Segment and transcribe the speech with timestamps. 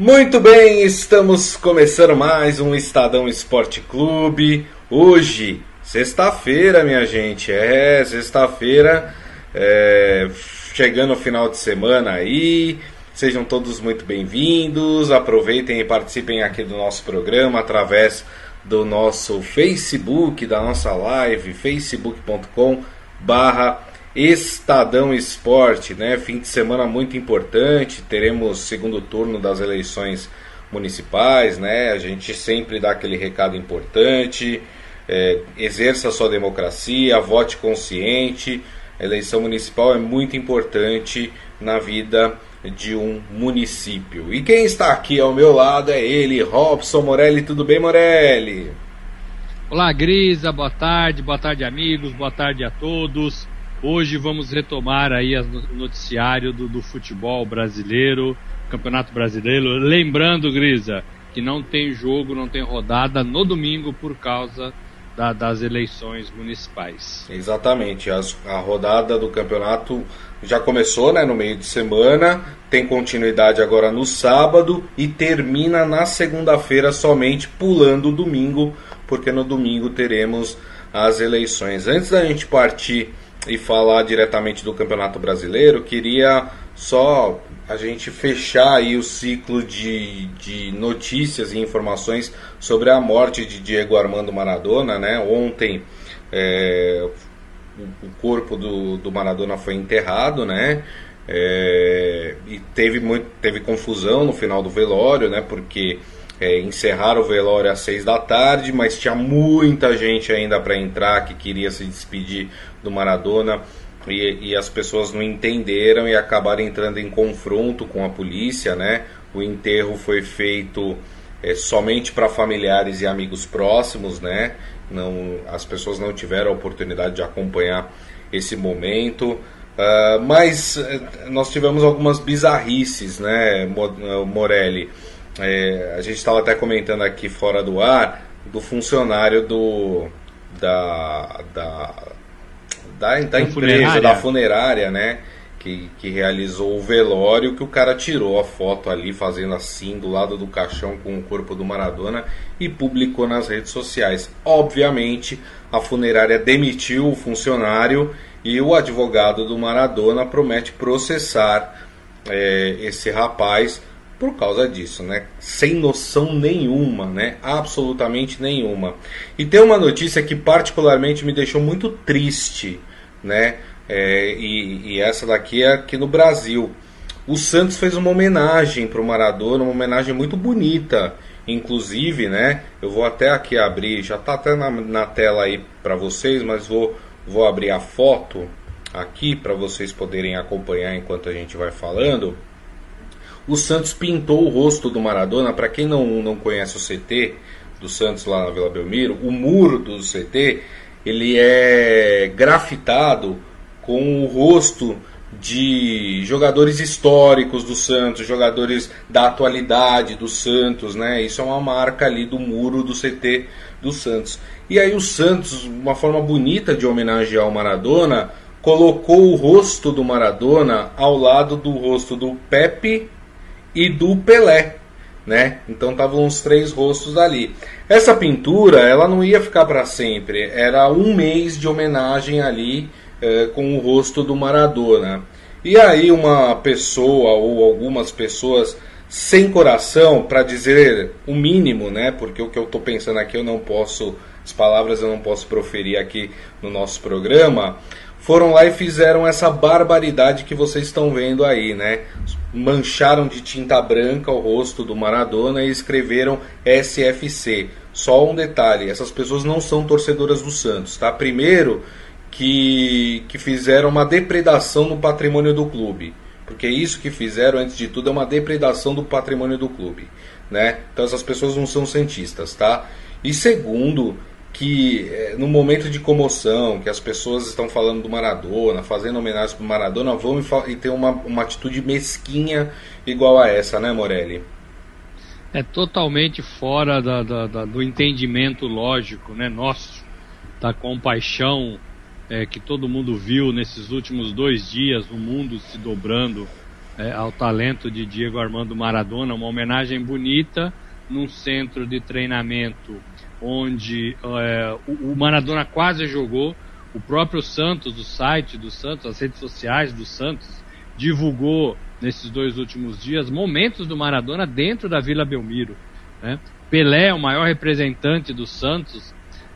[0.00, 4.66] Muito bem, estamos começando mais um Estadão Esporte Clube.
[4.88, 7.52] Hoje, sexta-feira, minha gente.
[7.52, 9.14] É, sexta-feira,
[9.54, 10.30] é,
[10.72, 12.78] chegando o final de semana aí.
[13.12, 15.10] Sejam todos muito bem-vindos.
[15.10, 18.24] Aproveitem e participem aqui do nosso programa através
[18.64, 22.82] do nosso Facebook, da nossa live, facebook.com
[23.20, 26.18] barra Estadão Esporte, né?
[26.18, 30.28] Fim de semana muito importante, teremos segundo turno das eleições
[30.72, 31.92] municipais, né?
[31.92, 34.60] A gente sempre dá aquele recado importante,
[35.08, 38.60] é, exerça sua democracia, vote consciente.
[38.98, 42.34] A eleição municipal é muito importante na vida
[42.64, 44.34] de um município.
[44.34, 47.42] E quem está aqui ao meu lado é ele, Robson Morelli.
[47.42, 48.70] Tudo bem, Morelli?
[49.70, 50.50] Olá, Grisa.
[50.50, 52.12] Boa tarde, boa tarde, amigos.
[52.12, 53.48] Boa tarde a todos.
[53.82, 58.36] Hoje vamos retomar aí o noticiário do, do futebol brasileiro,
[58.68, 59.78] Campeonato Brasileiro.
[59.78, 64.70] Lembrando, Grisa, que não tem jogo, não tem rodada no domingo por causa
[65.16, 67.24] da, das eleições municipais.
[67.30, 68.10] Exatamente.
[68.10, 70.04] As, a rodada do campeonato
[70.42, 76.04] já começou né, no meio de semana, tem continuidade agora no sábado e termina na
[76.04, 80.58] segunda-feira somente pulando o domingo, porque no domingo teremos
[80.92, 81.86] as eleições.
[81.86, 83.08] Antes da gente partir
[83.46, 90.26] e falar diretamente do Campeonato Brasileiro, queria só a gente fechar aí o ciclo de,
[90.26, 95.18] de notícias e informações sobre a morte de Diego Armando Maradona, né?
[95.18, 95.82] Ontem
[96.32, 97.08] é,
[97.78, 100.82] o, corpo do, do Maradona foi enterrado, né?
[101.28, 105.40] É, e teve, muito, teve confusão no final do velório, né?
[105.40, 105.98] Porque
[106.40, 111.24] é, encerraram o velório às seis da tarde, mas tinha muita gente ainda para entrar
[111.24, 112.48] que queria se despedir
[112.82, 113.62] do Maradona
[114.06, 119.04] e, e, as pessoas não entenderam e acabaram entrando em confronto com a polícia, né?
[119.34, 120.96] O enterro foi feito
[121.42, 124.56] é, somente para familiares e amigos próximos, né?
[124.90, 127.92] Não, as pessoas não tiveram a oportunidade de acompanhar
[128.32, 129.32] esse momento.
[129.32, 133.66] Uh, mas uh, nós tivemos algumas bizarrices, né,
[134.26, 134.90] Morelli?
[135.38, 140.08] É, a gente estava até comentando aqui fora do ar do funcionário do
[140.60, 141.94] da, da,
[143.00, 144.02] da, da empresa, funerária.
[144.02, 145.18] da funerária, né?
[145.58, 150.10] Que, que realizou o velório, que o cara tirou a foto ali, fazendo assim, do
[150.10, 152.24] lado do caixão com o corpo do Maradona
[152.58, 154.30] e publicou nas redes sociais.
[154.42, 155.38] Obviamente,
[155.70, 161.86] a funerária demitiu o funcionário e o advogado do Maradona promete processar
[162.26, 163.82] é, esse rapaz
[164.18, 165.24] por causa disso, né?
[165.38, 167.36] Sem noção nenhuma, né?
[167.42, 168.94] Absolutamente nenhuma.
[169.38, 172.78] E tem uma notícia que particularmente me deixou muito triste,
[173.22, 173.56] né?
[173.88, 176.70] É, e, e, essa daqui é aqui no Brasil.
[177.26, 181.14] O Santos fez uma homenagem para o Maradona, uma homenagem muito bonita.
[181.46, 182.62] Inclusive, né?
[182.80, 186.66] Eu vou até aqui abrir, já está até na, na tela aí para vocês, mas
[186.66, 188.48] vou, vou abrir a foto
[188.94, 192.36] aqui para vocês poderem acompanhar enquanto a gente vai falando
[193.50, 195.52] o Santos pintou o rosto do Maradona.
[195.52, 197.34] Para quem não, não conhece o CT
[197.80, 200.62] do Santos lá na Vila Belmiro, o muro do CT
[201.04, 203.38] ele é grafitado
[203.82, 204.96] com o rosto
[205.38, 211.22] de jogadores históricos do Santos, jogadores da atualidade do Santos, né?
[211.22, 213.46] Isso é uma marca ali do muro do CT
[213.80, 214.40] do Santos.
[214.68, 218.30] E aí o Santos, uma forma bonita de homenagear o Maradona,
[218.60, 223.08] colocou o rosto do Maradona ao lado do rosto do Pepe
[223.74, 224.79] e do Pelé,
[225.26, 225.58] né?
[225.68, 227.54] Então estavam os três rostos ali.
[227.88, 230.50] Essa pintura, ela não ia ficar para sempre.
[230.50, 232.88] Era um mês de homenagem ali
[233.20, 235.22] eh, com o rosto do Maradona.
[235.64, 238.76] E aí uma pessoa ou algumas pessoas
[239.10, 242.12] sem coração, para dizer o mínimo, né?
[242.12, 244.14] Porque o que eu estou pensando aqui eu não posso,
[244.44, 246.30] as palavras eu não posso proferir aqui
[246.62, 247.76] no nosso programa
[248.20, 252.00] foram lá e fizeram essa barbaridade que vocês estão vendo aí, né?
[252.52, 257.68] Mancharam de tinta branca o rosto do Maradona e escreveram SFC.
[257.92, 261.10] Só um detalhe, essas pessoas não são torcedoras do Santos, tá?
[261.10, 261.82] Primeiro
[262.30, 266.14] que, que fizeram uma depredação no patrimônio do clube.
[266.46, 270.08] Porque isso que fizeram, antes de tudo, é uma depredação do patrimônio do clube.
[270.50, 270.80] Né?
[270.92, 272.86] Então essas pessoas não são cientistas, tá?
[273.22, 274.16] E segundo,
[274.60, 279.56] que é, no momento de comoção, que as pessoas estão falando do Maradona, fazendo homenagem
[279.56, 282.70] para o Maradona, vão e, e ter uma, uma atitude mesquinha
[283.06, 284.42] igual a essa, né, Morelli?
[285.54, 290.04] É totalmente fora da, da, da, do entendimento lógico, né, nosso,
[290.60, 291.80] da compaixão
[292.28, 296.46] é, que todo mundo viu nesses últimos dois dias, o mundo se dobrando
[296.98, 300.70] é, ao talento de Diego Armando Maradona, uma homenagem bonita
[301.08, 303.00] num centro de treinamento
[303.40, 306.54] onde é, o, Maradona quase jogou.
[306.92, 310.64] O próprio Santos, o site do Santos, as redes sociais do Santos,
[310.96, 315.76] divulgou nesses dois últimos dias momentos do Maradona dentro da Vila Belmiro.
[316.22, 316.38] Né?
[316.68, 319.14] Pelé, o maior representante do Santos,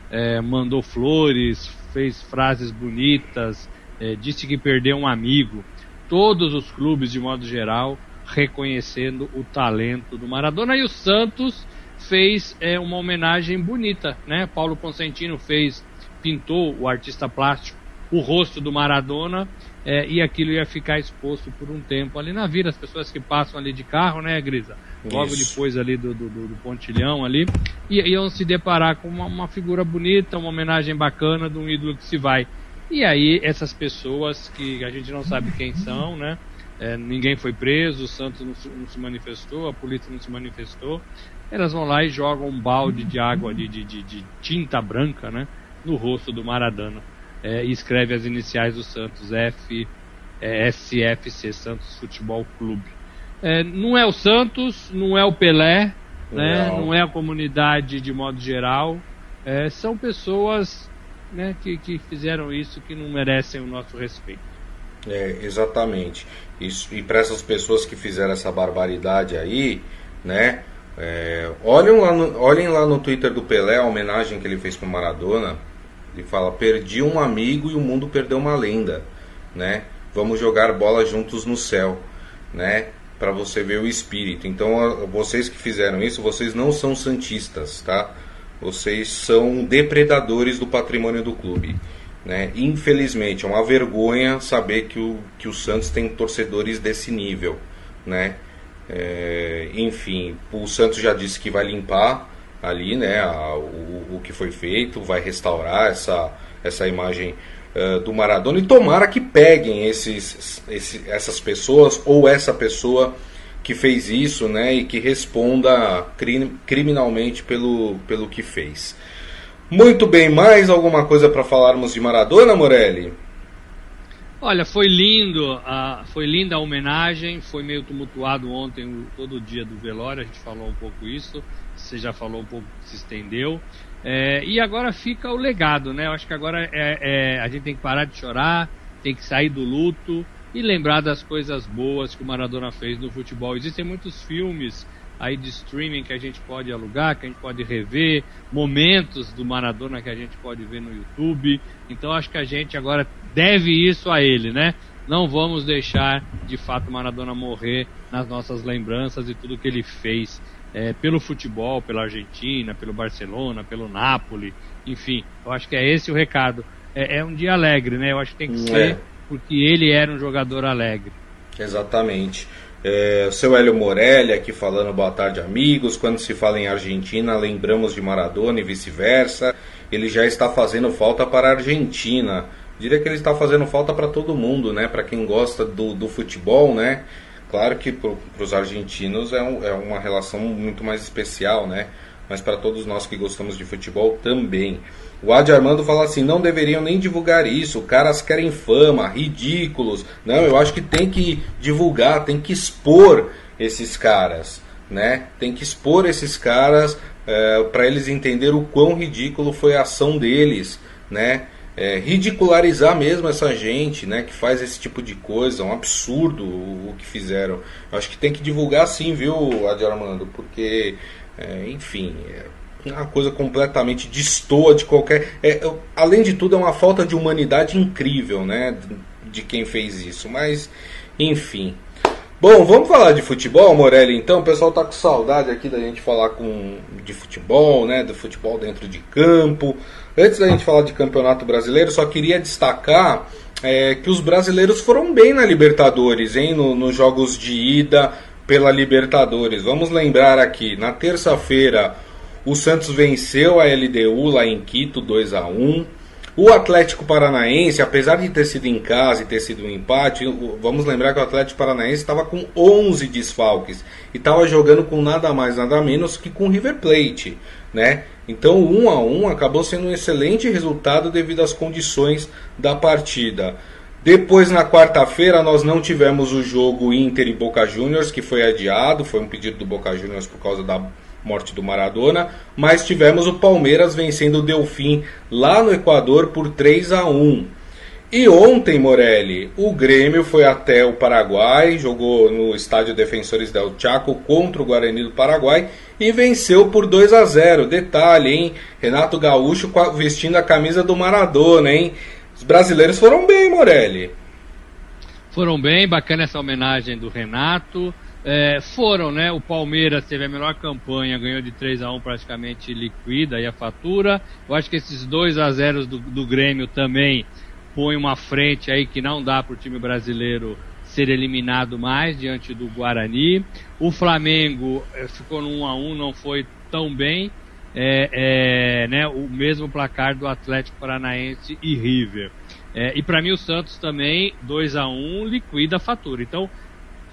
[0.09, 5.63] é, mandou flores, fez frases bonitas, é, disse que perdeu um amigo.
[6.07, 10.75] Todos os clubes, de modo geral, reconhecendo o talento do Maradona.
[10.75, 11.65] E o Santos
[11.97, 14.47] fez é, uma homenagem bonita, né?
[14.47, 15.83] Paulo Consentino fez,
[16.21, 19.47] pintou o artista plástico o rosto do Maradona
[19.83, 22.69] é, e aquilo ia ficar exposto por um tempo ali na vila.
[22.69, 24.77] As pessoas que passam ali de carro, né, Grisa?
[25.03, 25.49] Logo Isso.
[25.49, 27.45] depois ali do, do, do, pontilhão ali,
[27.89, 31.95] e iam se deparar com uma, uma figura bonita, uma homenagem bacana de um ídolo
[31.95, 32.47] que se vai.
[32.89, 36.37] E aí essas pessoas que a gente não sabe quem são, né?
[36.77, 40.29] É, ninguém foi preso, o Santos não se, não se, manifestou, a polícia não se
[40.29, 41.01] manifestou.
[41.51, 45.29] Elas vão lá e jogam um balde de água de, de, de, de tinta branca,
[45.29, 45.47] né?
[45.85, 47.01] No rosto do Maradona
[47.45, 49.87] é, e escreve as iniciais do Santos, F,
[50.41, 52.89] é, SFC, Santos Futebol Clube.
[53.43, 55.93] É, não é o Santos, não é o Pelé,
[56.31, 58.97] né, não é a comunidade de modo geral,
[59.45, 60.89] é, são pessoas
[61.31, 64.41] né, que, que fizeram isso que não merecem o nosso respeito.
[65.07, 66.25] É, exatamente.
[66.59, 69.79] Isso, e para essas pessoas que fizeram essa barbaridade aí,
[70.23, 70.63] né?
[70.97, 74.75] É, olhem, lá no, olhem lá no Twitter do Pelé a homenagem que ele fez
[74.77, 75.57] para Maradona.
[76.13, 79.03] Ele fala: perdi um amigo e o mundo perdeu uma lenda,
[79.53, 79.83] né?
[80.13, 81.99] Vamos jogar bola juntos no céu,
[82.53, 82.87] né?
[83.19, 84.47] Para você ver o espírito.
[84.47, 88.11] Então, vocês que fizeram isso, vocês não são santistas, tá?
[88.61, 91.75] Vocês são depredadores do patrimônio do clube.
[92.25, 92.51] Né?
[92.55, 97.59] Infelizmente, é uma vergonha saber que o, que o Santos tem torcedores desse nível.
[98.05, 98.35] Né?
[98.89, 102.29] É, enfim, o Santos já disse que vai limpar
[102.61, 106.31] ali, né, a, o, o que foi feito, vai restaurar essa,
[106.63, 107.35] essa imagem
[107.75, 113.15] uh, do Maradona e tomara que peguem esses, esse, essas pessoas ou essa pessoa
[113.63, 118.95] que fez isso, né, e que responda crim, criminalmente pelo, pelo que fez.
[119.69, 123.11] Muito bem, mais alguma coisa para falarmos de Maradona, Morelli?
[124.47, 129.41] Olha, foi lindo, a, foi linda a homenagem, foi meio tumultuado ontem o, todo o
[129.41, 131.41] dia do velório, a gente falou um pouco isso
[131.75, 133.59] você já falou um pouco, se estendeu.
[134.03, 136.05] É, e agora fica o legado, né?
[136.05, 138.69] Eu acho que agora é, é, a gente tem que parar de chorar,
[139.01, 143.09] tem que sair do luto e lembrar das coisas boas que o Maradona fez no
[143.09, 143.57] futebol.
[143.57, 144.85] Existem muitos filmes
[145.19, 149.43] aí de streaming que a gente pode alugar, que a gente pode rever, momentos do
[149.43, 151.59] Maradona que a gente pode ver no YouTube.
[151.89, 154.73] Então acho que a gente agora deve isso a ele, né?
[155.07, 160.41] Não vamos deixar de fato Maradona morrer nas nossas lembranças e tudo que ele fez
[160.73, 164.53] é, pelo futebol, pela Argentina, pelo Barcelona, pelo Napoli,
[164.85, 166.65] enfim, eu acho que é esse o recado.
[166.95, 168.11] É, é um dia alegre, né?
[168.11, 168.97] Eu acho que tem que hum, ser é.
[169.27, 171.11] porque ele era um jogador alegre.
[171.57, 172.47] Exatamente.
[172.83, 175.97] É, seu Hélio Morelli aqui falando boa tarde, amigos.
[175.97, 179.55] Quando se fala em Argentina, lembramos de Maradona e vice-versa.
[179.91, 182.45] Ele já está fazendo falta para a Argentina.
[182.79, 184.87] Diria que ele está fazendo falta para todo mundo, né?
[184.87, 187.03] Para quem gosta do, do futebol, né?
[187.49, 191.87] Claro que para os argentinos é, um, é uma relação muito mais especial, né?
[192.27, 194.79] Mas para todos nós que gostamos de futebol também.
[195.23, 200.05] O Adi Armando fala assim: não deveriam nem divulgar isso, caras querem fama, ridículos.
[200.25, 205.27] Não, eu acho que tem que divulgar, tem que expor esses caras, né?
[205.39, 210.17] Tem que expor esses caras é, para eles entenderem o quão ridículo foi a ação
[210.17, 210.79] deles,
[211.09, 211.47] né?
[211.77, 216.89] É, ridicularizar mesmo essa gente né, que faz esse tipo de coisa, um absurdo o,
[216.89, 217.61] o que fizeram.
[217.91, 220.95] Acho que tem que divulgar sim, viu, Adi Armando, porque,
[221.37, 222.45] é, enfim, é
[222.91, 225.37] uma coisa completamente destoa de qualquer.
[225.43, 225.59] É,
[225.95, 228.77] além de tudo, é uma falta de humanidade incrível né,
[229.31, 230.69] de quem fez isso, mas,
[231.19, 231.75] enfim.
[232.47, 234.41] Bom, vamos falar de futebol, Morelli, então.
[234.41, 238.03] O pessoal tá com saudade aqui da gente falar com, de futebol, né?
[238.03, 239.75] Do futebol dentro de campo.
[240.15, 243.31] Antes da gente falar de campeonato brasileiro, só queria destacar
[243.63, 246.53] é, que os brasileiros foram bem na Libertadores, hein?
[246.53, 248.13] No, nos jogos de ida
[248.45, 249.63] pela Libertadores.
[249.63, 251.95] Vamos lembrar aqui, na terça-feira,
[252.45, 255.83] o Santos venceu a LDU lá em Quito, 2 a 1
[256.37, 260.25] o Atlético Paranaense, apesar de ter sido em casa e ter sido um empate,
[260.61, 265.33] vamos lembrar que o Atlético Paranaense estava com 11 desfalques e estava jogando com nada
[265.33, 267.37] mais, nada menos que com River Plate,
[267.73, 268.03] né?
[268.27, 272.27] Então, 1 a 1 acabou sendo um excelente resultado devido às condições
[272.57, 273.55] da partida.
[274.03, 279.05] Depois, na quarta-feira, nós não tivemos o jogo Inter e Boca Juniors, que foi adiado,
[279.05, 280.81] foi um pedido do Boca Juniors por causa da
[281.25, 286.91] morte do Maradona, mas tivemos o Palmeiras vencendo o Delfim lá no Equador por 3
[286.93, 287.47] a 1.
[288.11, 294.15] E ontem, Morelli, o Grêmio foi até o Paraguai, jogou no estádio Defensores del Chaco
[294.27, 297.65] contra o Guarani do Paraguai e venceu por 2 a 0.
[297.65, 298.53] Detalhe, hein?
[298.79, 301.93] Renato Gaúcho vestindo a camisa do Maradona, hein?
[302.35, 304.11] Os brasileiros foram bem, Morelli.
[305.31, 307.93] Foram bem, bacana essa homenagem do Renato.
[308.27, 309.31] É, foram, né?
[309.31, 313.51] O Palmeiras teve a melhor campanha, ganhou de 3 a 1 praticamente liquida aí a
[313.51, 314.19] fatura.
[314.49, 317.23] Eu acho que esses 2 a 0 do, do Grêmio também
[317.75, 322.51] põe uma frente aí que não dá para o time brasileiro ser eliminado mais diante
[322.55, 323.45] do Guarani.
[323.79, 327.29] O Flamengo é, ficou no 1 a 1 não foi tão bem
[327.75, 332.31] é, é, né, o mesmo placar do Atlético Paranaense e River.
[332.73, 336.23] É, e para mim o Santos também, 2 a 1 liquida a fatura.
[336.23, 336.49] Então,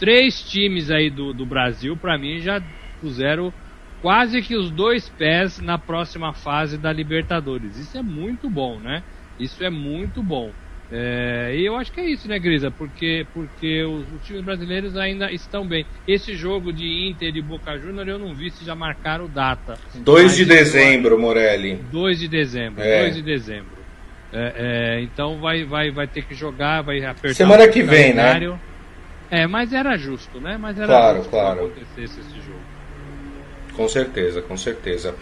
[0.03, 2.61] três times aí do, do Brasil, para mim, já
[3.01, 3.55] puseram
[4.01, 7.79] quase que os dois pés na próxima fase da Libertadores.
[7.79, 9.05] Isso é muito bom, né?
[9.39, 10.51] Isso é muito bom.
[10.91, 12.69] É, e eu acho que é isso, né, Grisa?
[12.69, 15.87] Porque, porque os, os, times brasileiros ainda estão bem.
[16.07, 19.79] Esse jogo de Inter e Boca Juniors eu não vi se já marcaram data.
[19.95, 21.77] 2 de dezembro, Morelli.
[21.93, 23.11] 2 de dezembro, 2 é.
[23.11, 23.83] de dezembro.
[24.33, 27.35] É, é, então vai, vai, vai ter que jogar, vai apertar.
[27.35, 28.59] Semana que vem, né?
[29.33, 30.59] É, mas era justo, né?
[30.61, 31.59] Mas era claro, justo claro.
[31.59, 32.61] que acontecesse esse jogo.
[33.75, 35.15] Com certeza, com certeza.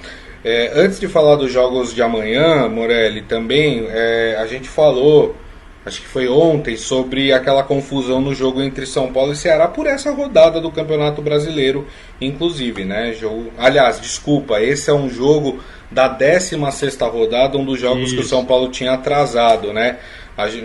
[0.45, 5.37] É, antes de falar dos jogos de amanhã, Morelli, também é, a gente falou
[5.85, 9.87] acho que foi ontem, sobre aquela confusão no jogo entre São Paulo e Ceará por
[9.87, 11.87] essa rodada do Campeonato Brasileiro,
[12.21, 13.15] inclusive, né?
[13.15, 18.17] Jogo, aliás, desculpa, esse é um jogo da 16 rodada, um dos jogos Isso.
[18.17, 19.99] que o São Paulo tinha atrasado, né?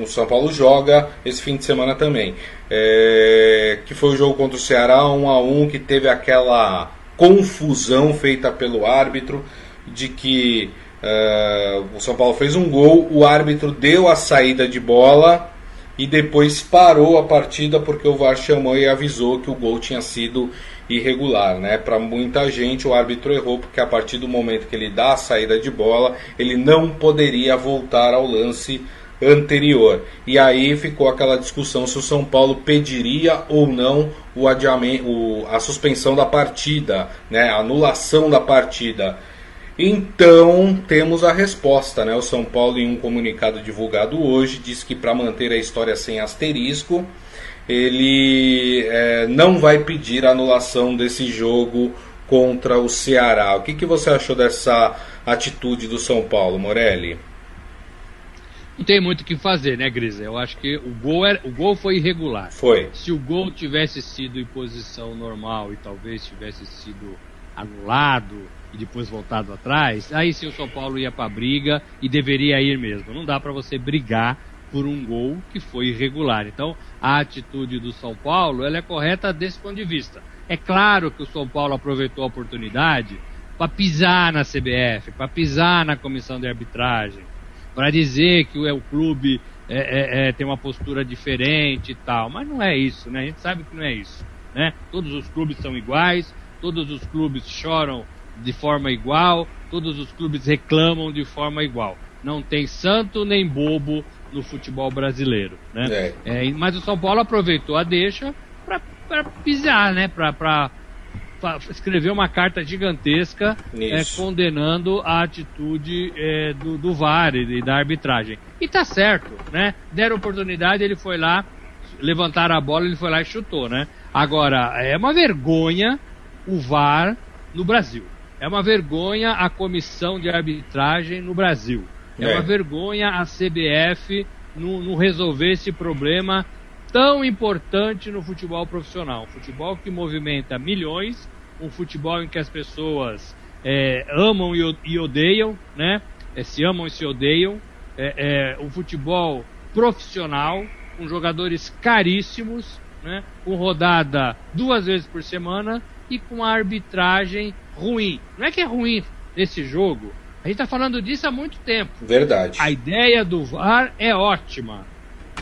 [0.02, 2.36] O São Paulo joga esse fim de semana também.
[2.70, 8.14] É, que foi o jogo contra o Ceará, 1 a 1 que teve aquela confusão
[8.14, 9.44] feita pelo árbitro
[9.88, 10.72] de que
[11.06, 15.52] Uh, o São Paulo fez um gol, o árbitro deu a saída de bola
[16.00, 20.02] e depois parou a partida porque o VAR chamou e avisou que o gol tinha
[20.02, 20.50] sido
[20.90, 21.78] irregular, né?
[21.78, 25.18] Para muita gente o árbitro errou porque a partir do momento que ele dá a
[25.18, 28.82] saída de bola, ele não poderia voltar ao lance
[29.26, 30.04] anterior.
[30.26, 35.48] E aí ficou aquela discussão se o São Paulo pediria ou não o adiamento, o,
[35.50, 37.50] a suspensão da partida, né?
[37.50, 39.18] A anulação da partida.
[39.78, 42.16] Então temos a resposta, né?
[42.16, 46.20] O São Paulo, em um comunicado divulgado hoje, diz que para manter a história sem
[46.20, 47.06] asterisco,
[47.68, 51.92] ele é, não vai pedir a anulação desse jogo
[52.28, 53.56] contra o Ceará.
[53.56, 57.18] O que, que você achou dessa atitude do São Paulo, Morelli?
[58.78, 60.24] Não tem muito o que fazer, né, Grisa?
[60.24, 62.52] Eu acho que o gol, era, o gol foi irregular.
[62.52, 62.90] Foi.
[62.94, 67.18] Se o gol tivesse sido em posição normal e talvez tivesse sido
[67.56, 72.10] anulado e depois voltado atrás, aí sim o São Paulo ia para a briga e
[72.10, 73.14] deveria ir mesmo.
[73.14, 74.38] Não dá para você brigar
[74.70, 76.46] por um gol que foi irregular.
[76.46, 80.22] Então, a atitude do São Paulo ela é correta desse ponto de vista.
[80.50, 83.18] É claro que o São Paulo aproveitou a oportunidade
[83.58, 87.26] para pisar na CBF, para pisar na comissão de arbitragem,
[87.76, 92.30] para dizer que o, o clube é, é, é, tem uma postura diferente e tal.
[92.30, 93.20] Mas não é isso, né?
[93.20, 94.26] A gente sabe que não é isso.
[94.54, 94.74] Né?
[94.90, 100.46] Todos os clubes são iguais, todos os clubes choram de forma igual, todos os clubes
[100.46, 101.98] reclamam de forma igual.
[102.24, 106.14] Não tem santo nem bobo no futebol brasileiro, né?
[106.26, 106.48] É.
[106.48, 108.34] É, mas o São Paulo aproveitou a deixa
[109.08, 110.08] para pisar, né?
[110.08, 110.72] Para
[111.70, 118.38] escrever uma carta gigantesca é, condenando a atitude é, do, do VAR e da arbitragem.
[118.60, 119.74] E tá certo, né?
[119.92, 121.46] Deram oportunidade, ele foi lá,
[122.00, 123.88] levantaram a bola, ele foi lá e chutou, né?
[124.14, 126.00] Agora, é uma vergonha
[126.48, 127.18] o VAR
[127.54, 128.06] no Brasil.
[128.40, 131.86] É uma vergonha a comissão de arbitragem no Brasil.
[132.20, 132.34] É, é.
[132.34, 134.26] uma vergonha a CBF
[134.56, 136.46] não, resolver esse problema
[136.92, 139.24] tão importante no futebol profissional.
[139.24, 145.58] Um futebol que movimenta milhões, um futebol em que as pessoas é, amam e odeiam,
[145.76, 146.02] né?
[146.36, 147.60] É, se amam e se odeiam.
[147.98, 150.66] É, é um futebol profissional,
[150.98, 153.24] com jogadores caríssimos, né?
[153.44, 158.20] com rodada duas vezes por semana e com a arbitragem ruim.
[158.38, 159.04] Não é que é ruim
[159.36, 160.14] nesse jogo.
[160.44, 161.92] A gente está falando disso há muito tempo.
[162.02, 162.58] Verdade.
[162.62, 164.86] A ideia do VAR é ótima.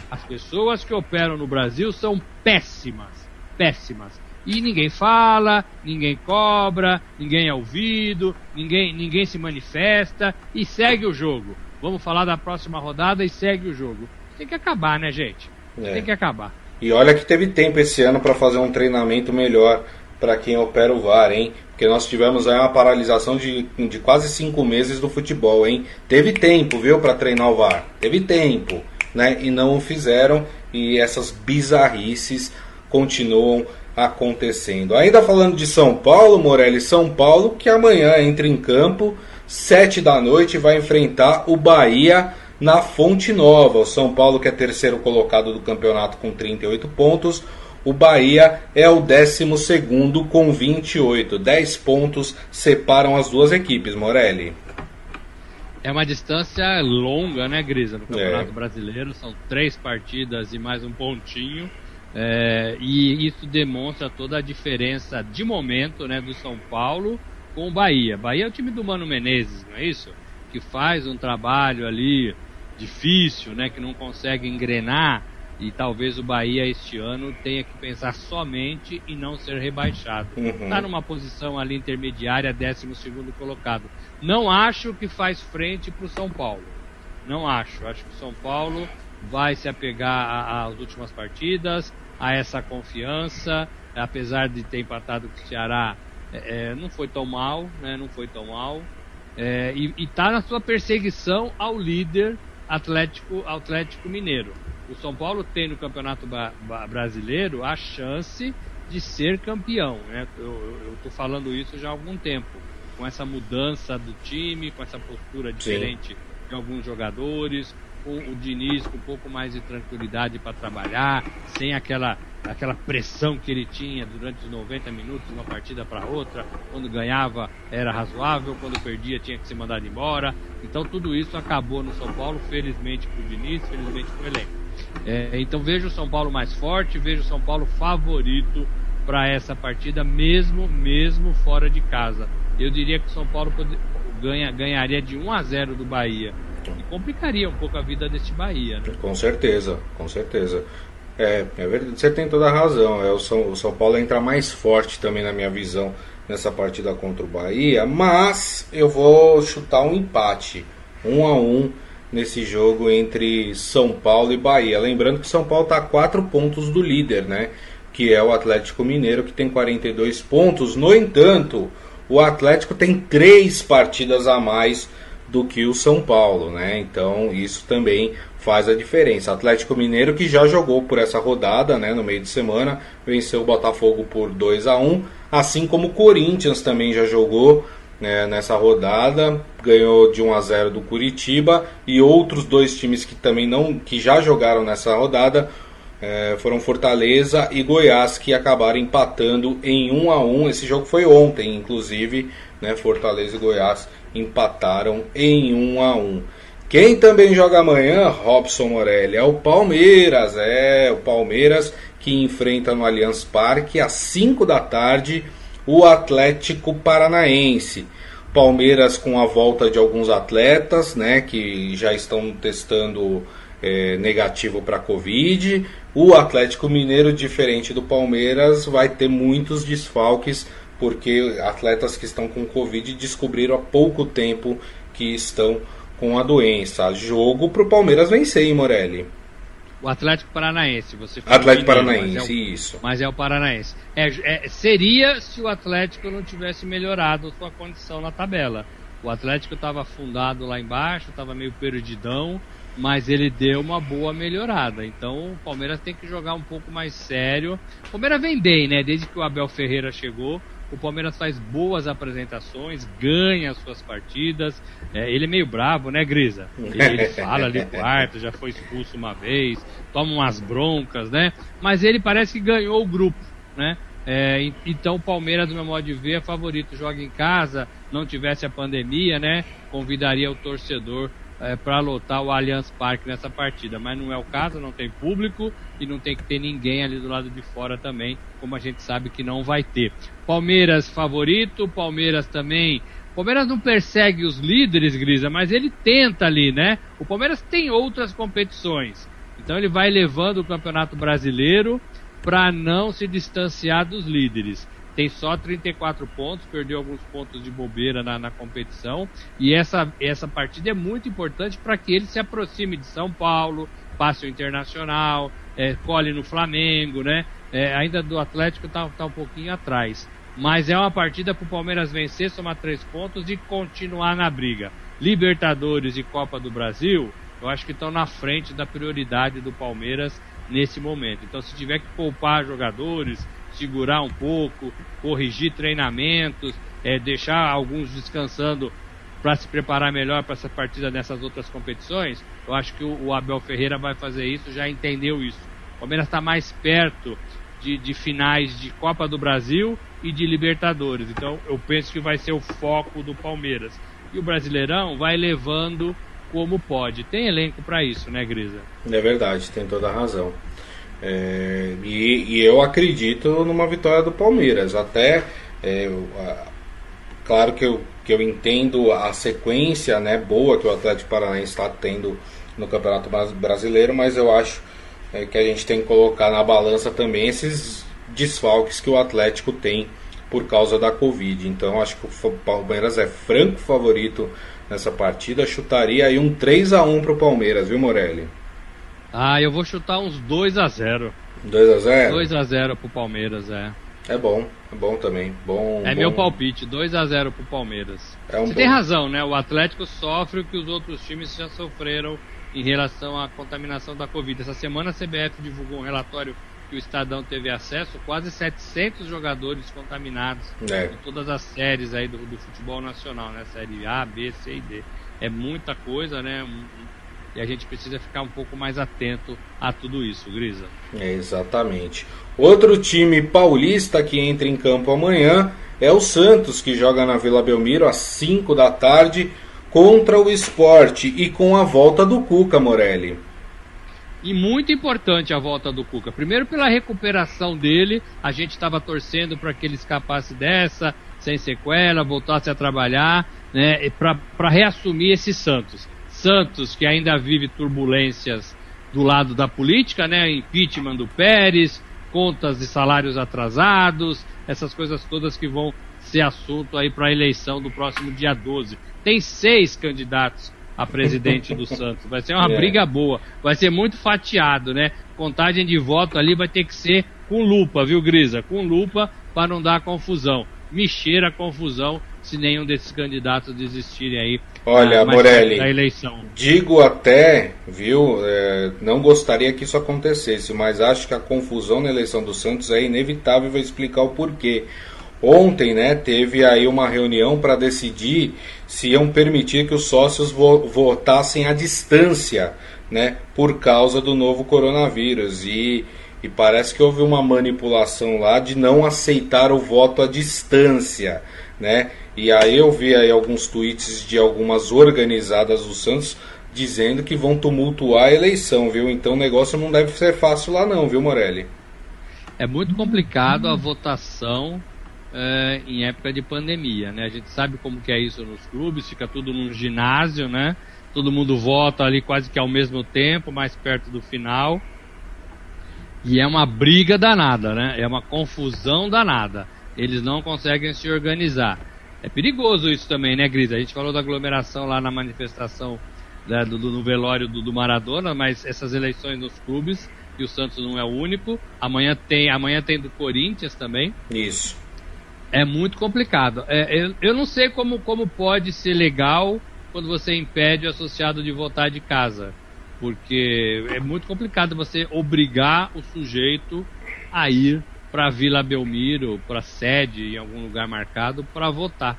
[0.09, 3.29] As pessoas que operam no Brasil são péssimas.
[3.57, 4.19] Péssimas.
[4.45, 11.13] E ninguém fala, ninguém cobra, ninguém é ouvido, ninguém, ninguém se manifesta e segue o
[11.13, 11.55] jogo.
[11.81, 14.07] Vamos falar da próxima rodada e segue o jogo.
[14.37, 15.49] Tem que acabar, né, gente?
[15.81, 15.93] É.
[15.93, 16.53] Tem que acabar.
[16.81, 19.83] E olha que teve tempo esse ano para fazer um treinamento melhor
[20.19, 21.53] para quem opera o VAR, hein?
[21.69, 25.85] Porque nós tivemos aí uma paralisação de, de quase cinco meses do futebol, hein?
[26.07, 27.85] Teve tempo, viu, para treinar o VAR.
[27.99, 28.81] Teve tempo,
[29.13, 29.37] né?
[29.41, 30.45] E não o fizeram.
[30.71, 32.53] E essas bizarrices
[32.89, 34.95] continuam acontecendo.
[34.95, 40.19] Ainda falando de São Paulo, Morelli, São Paulo, que amanhã entra em campo, sete da
[40.19, 43.79] noite, vai enfrentar o Bahia na Fonte Nova.
[43.79, 47.43] O São Paulo, que é terceiro colocado do campeonato com 38 pontos.
[47.85, 49.45] O Bahia é o 12
[50.29, 51.37] com 28.
[51.37, 54.53] 10 pontos separam as duas equipes, Morelli.
[55.83, 57.97] É uma distância longa, né, Grisa?
[57.97, 58.53] No Campeonato é.
[58.53, 61.69] Brasileiro são três partidas e mais um pontinho.
[62.15, 67.19] É, e isso demonstra toda a diferença de momento né, do São Paulo
[67.55, 68.17] com o Bahia.
[68.17, 70.13] Bahia é o time do Mano Menezes, não é isso?
[70.51, 72.35] Que faz um trabalho ali
[72.77, 75.23] difícil, né, que não consegue engrenar
[75.59, 80.29] e talvez o Bahia este ano tenha que pensar somente em não ser rebaixado.
[80.35, 80.81] Está uhum.
[80.81, 83.83] numa posição ali intermediária, 12 segundo colocado.
[84.21, 86.63] Não acho que faz frente para o São Paulo.
[87.27, 87.85] Não acho.
[87.87, 88.87] Acho que o São Paulo
[89.29, 91.93] vai se apegar às últimas partidas,
[92.23, 95.97] a essa confiança, apesar de ter empatado com o Ceará,
[96.31, 97.97] é, é não foi tão mal, né?
[97.97, 98.81] Não foi tão mal.
[99.35, 104.53] É, e está na sua perseguição ao líder Atlético, Atlético Mineiro.
[104.89, 106.25] O São Paulo tem no Campeonato
[106.89, 108.55] Brasileiro a chance
[108.89, 109.97] de ser campeão.
[110.07, 110.25] Né?
[110.37, 112.47] Eu estou falando isso já há algum tempo.
[112.95, 116.19] Com essa mudança do time, com essa postura diferente Sim.
[116.47, 121.73] de alguns jogadores, com o Diniz com um pouco mais de tranquilidade para trabalhar, sem
[121.73, 126.45] aquela, aquela pressão que ele tinha durante os 90 minutos uma partida para outra.
[126.71, 130.35] Quando ganhava era razoável, quando perdia tinha que ser mandado embora.
[130.63, 134.63] Então tudo isso acabou no São Paulo, felizmente para o Diniz, felizmente para o elenco.
[135.05, 138.67] É, então vejo o São Paulo mais forte, vejo o São Paulo favorito
[139.05, 142.29] para essa partida, mesmo mesmo fora de casa.
[142.57, 143.53] Eu diria que o São Paulo
[144.21, 146.33] ganha, ganharia de 1 a 0 do Bahia.
[146.71, 148.79] E complicaria um pouco a vida deste Bahia.
[148.79, 148.93] Né?
[149.01, 150.63] Com certeza, com certeza.
[151.17, 153.03] É, é verdade, você tem toda a razão.
[153.03, 155.93] É, o, São, o São Paulo entra mais forte também na minha visão
[156.27, 160.65] nessa partida contra o Bahia, mas eu vou chutar um empate.
[161.05, 161.71] 1 a 1
[162.11, 164.79] nesse jogo entre São Paulo e Bahia.
[164.79, 167.49] Lembrando que São Paulo está a 4 pontos do líder, né?
[167.91, 170.75] Que é o Atlético Mineiro, que tem 42 pontos.
[170.75, 171.69] No entanto,
[172.07, 174.89] o Atlético tem 3 partidas a mais
[175.27, 176.79] do que o São Paulo, né?
[176.79, 179.31] Então isso também faz a diferença.
[179.31, 183.45] Atlético Mineiro que já jogou por essa rodada, né, no meio de semana, venceu o
[183.45, 187.65] Botafogo por 2 a 1, assim como o Corinthians também já jogou
[188.01, 193.15] né, nessa rodada, ganhou de 1 a 0 do Curitiba e outros dois times que
[193.15, 195.49] também não que já jogaram nessa rodada
[196.03, 200.49] é, foram Fortaleza e Goiás que acabaram empatando em 1 a 1.
[200.49, 202.29] Esse jogo foi ontem, inclusive,
[202.63, 206.23] né, Fortaleza e Goiás empataram em 1 a 1.
[206.69, 212.85] Quem também joga amanhã, Robson Morelli, é o Palmeiras, é o Palmeiras que enfrenta no
[212.85, 215.23] Allianz Parque às 5 da tarde
[215.67, 217.85] o Atlético Paranaense.
[218.33, 223.21] Palmeiras com a volta de alguns atletas, né, que já estão testando
[223.61, 225.65] é, negativo para Covid.
[225.93, 230.47] O Atlético Mineiro, diferente do Palmeiras, vai ter muitos desfalques,
[230.83, 234.59] porque atletas que estão com Covid descobriram há pouco tempo
[234.93, 235.61] que estão
[235.97, 236.93] com a doença.
[236.93, 239.07] Jogo para o Palmeiras vencer, hein, Morelli?
[239.81, 241.39] O Atlético Paranaense, você falou.
[241.39, 242.79] Atlético Paranaense, mas é o, isso.
[242.83, 243.73] Mas é o Paranaense.
[243.95, 248.65] É, é, seria se o Atlético não tivesse melhorado sua condição na tabela.
[249.01, 252.41] O Atlético estava afundado lá embaixo, estava meio perdidão,
[252.77, 254.85] mas ele deu uma boa melhorada.
[254.85, 257.57] Então o Palmeiras tem que jogar um pouco mais sério.
[257.87, 258.83] O Palmeiras vem bem, né?
[258.83, 264.61] Desde que o Abel Ferreira chegou, o Palmeiras faz boas apresentações, ganha as suas partidas.
[264.93, 266.49] É, ele é meio bravo, né, Grisa?
[266.57, 271.31] Ele, ele fala ali quarto, já foi expulso uma vez, toma umas broncas, né?
[271.61, 273.19] Mas ele parece que ganhou o grupo,
[273.55, 273.77] né?
[274.05, 276.75] É, então o Palmeiras, do meu modo de ver, é favorito.
[276.75, 279.45] Joga em casa, não tivesse a pandemia, né?
[279.69, 281.09] Convidaria o torcedor
[281.43, 284.89] é, para lotar o Allianz Parque nessa partida, mas não é o caso, não tem
[284.89, 288.59] público e não tem que ter ninguém ali do lado de fora também, como a
[288.59, 289.93] gente sabe que não vai ter.
[290.25, 292.81] Palmeiras favorito, Palmeiras também.
[293.13, 296.79] Palmeiras não persegue os líderes, Grisa, mas ele tenta ali, né?
[296.97, 301.81] O Palmeiras tem outras competições, então ele vai levando o Campeonato Brasileiro
[302.23, 308.03] para não se distanciar dos líderes tem só 34 pontos, perdeu alguns pontos de bobeira
[308.03, 309.09] na, na competição.
[309.39, 313.67] E essa, essa partida é muito importante para que ele se aproxime de São Paulo,
[313.97, 317.25] passe o Internacional, é, colhe no Flamengo, né?
[317.51, 320.09] É, ainda do Atlético está tá um pouquinho atrás.
[320.35, 324.71] Mas é uma partida para o Palmeiras vencer, somar três pontos e continuar na briga.
[324.99, 330.19] Libertadores e Copa do Brasil, eu acho que estão na frente da prioridade do Palmeiras
[330.49, 331.23] nesse momento.
[331.23, 338.71] Então, se tiver que poupar jogadores, segurar um pouco, corrigir treinamentos, é, deixar alguns descansando
[339.21, 343.13] para se preparar melhor para essa partida nessas outras competições, eu acho que o, o
[343.13, 345.39] Abel Ferreira vai fazer isso, já entendeu isso.
[345.77, 347.17] O Palmeiras está mais perto
[347.61, 351.09] de, de finais de Copa do Brasil e de Libertadores.
[351.09, 353.79] Então eu penso que vai ser o foco do Palmeiras.
[354.13, 355.95] E o Brasileirão vai levando
[356.31, 357.03] como pode.
[357.05, 358.59] Tem elenco para isso, né, Grisa?
[358.91, 360.33] É verdade, tem toda a razão.
[361.05, 364.73] É, e, e, eu acredito numa vitória do Palmeiras.
[364.73, 365.21] Até,
[365.61, 365.91] é,
[367.25, 371.67] claro que eu, que eu entendo a sequência né, boa que o Atlético Paranaense está
[371.67, 372.17] tendo
[372.57, 374.61] no Campeonato Brasileiro, mas eu acho
[375.13, 379.51] é, que a gente tem que colocar na balança também esses desfalques que o Atlético
[379.51, 379.89] tem
[380.29, 381.49] por causa da Covid.
[381.49, 384.29] Então acho que o Palmeiras é franco favorito
[384.69, 385.45] nessa partida.
[385.45, 388.25] Chutaria aí um 3 a 1 para o Palmeiras, viu Morelli?
[389.13, 392.89] Ah, eu vou chutar uns 2 a 0 2 a 0 2 a 0 pro
[392.89, 393.71] Palmeiras, é.
[394.09, 395.33] É bom, é bom também.
[395.45, 395.99] Bom, é bom.
[396.01, 398.17] meu palpite, 2 a 0 pro Palmeiras.
[398.27, 398.57] É um Você bom...
[398.57, 399.23] tem razão, né?
[399.23, 402.17] O Atlético sofre o que os outros times já sofreram
[402.53, 404.41] em relação à contaminação da Covid.
[404.41, 406.35] Essa semana a CBF divulgou um relatório
[406.69, 410.85] que o Estadão teve acesso, quase 700 jogadores contaminados é.
[410.85, 413.45] em todas as séries aí do, do, futebol nacional, né?
[413.53, 414.83] Série A, B, C e D.
[415.21, 416.45] É muita coisa, né?
[417.35, 420.65] E a gente precisa ficar um pouco mais atento a tudo isso, Grisa.
[420.99, 422.05] É, exatamente.
[422.37, 427.41] Outro time paulista que entra em campo amanhã é o Santos, que joga na Vila
[427.41, 429.31] Belmiro às 5 da tarde
[429.69, 433.17] contra o esporte e com a volta do Cuca, Morelli.
[434.23, 436.11] E muito importante a volta do Cuca.
[436.11, 442.03] Primeiro pela recuperação dele, a gente estava torcendo para que ele escapasse dessa, sem sequela,
[442.03, 445.89] voltasse a trabalhar, né, para reassumir esse Santos.
[446.23, 448.55] Santos que ainda vive turbulências
[448.93, 455.35] do lado da política, né, impeachment do Pérez, contas de salários atrasados, essas coisas todas
[455.35, 460.51] que vão ser assunto aí para a eleição do próximo dia 12 tem seis candidatos
[460.77, 462.09] a presidente do Santos.
[462.09, 462.55] Vai ser uma é.
[462.55, 463.19] briga boa.
[463.43, 464.91] Vai ser muito fatiado, né?
[465.15, 468.41] Contagem de voto ali vai ter que ser com lupa, viu, Grisa?
[468.41, 470.45] Com lupa para não dar confusão.
[470.71, 474.41] Me cheira confusão se nenhum desses candidatos desistirem aí.
[474.65, 476.21] Olha, Morelli, da eleição.
[476.33, 481.89] digo até, viu, é, não gostaria que isso acontecesse, mas acho que a confusão na
[481.89, 484.63] eleição do Santos é inevitável e vou explicar o porquê.
[485.21, 488.33] Ontem, né, teve aí uma reunião para decidir
[488.67, 492.53] se iam permitir que os sócios vo votassem à distância,
[492.91, 495.45] né, por causa do novo coronavírus.
[495.45, 495.85] E,
[496.21, 501.21] e parece que houve uma manipulação lá de não aceitar o voto à distância,
[501.59, 501.91] né?
[502.15, 506.17] E aí eu vi aí alguns tweets de algumas organizadas do Santos
[506.53, 508.89] dizendo que vão tumultuar a eleição, viu?
[508.89, 511.47] Então o negócio não deve ser fácil lá não, viu, Morelli?
[512.37, 514.61] É muito complicado a votação
[515.13, 517.05] é, em época de pandemia, né?
[517.05, 520.55] A gente sabe como que é isso nos clubes, fica tudo num ginásio, né?
[520.93, 524.61] Todo mundo vota ali quase que ao mesmo tempo, mais perto do final.
[526.05, 527.75] E é uma briga danada, né?
[527.77, 529.47] É uma confusão danada.
[529.75, 531.59] Eles não conseguem se organizar.
[532.01, 533.51] É perigoso isso também, né, Gris?
[533.51, 535.79] A gente falou da aglomeração lá na manifestação
[536.25, 540.27] né, do, do, no velório do, do Maradona, mas essas eleições nos clubes, e o
[540.27, 541.39] Santos não é o único.
[541.59, 543.93] Amanhã tem, amanhã tem do Corinthians também.
[544.09, 544.55] Isso.
[545.31, 546.43] É muito complicado.
[546.47, 551.23] É, eu, eu não sei como, como pode ser legal quando você impede o associado
[551.23, 552.35] de votar de casa.
[552.79, 556.65] Porque é muito complicado você obrigar o sujeito
[557.11, 561.95] a ir para Vila Belmiro, para sede em algum lugar marcado para votar.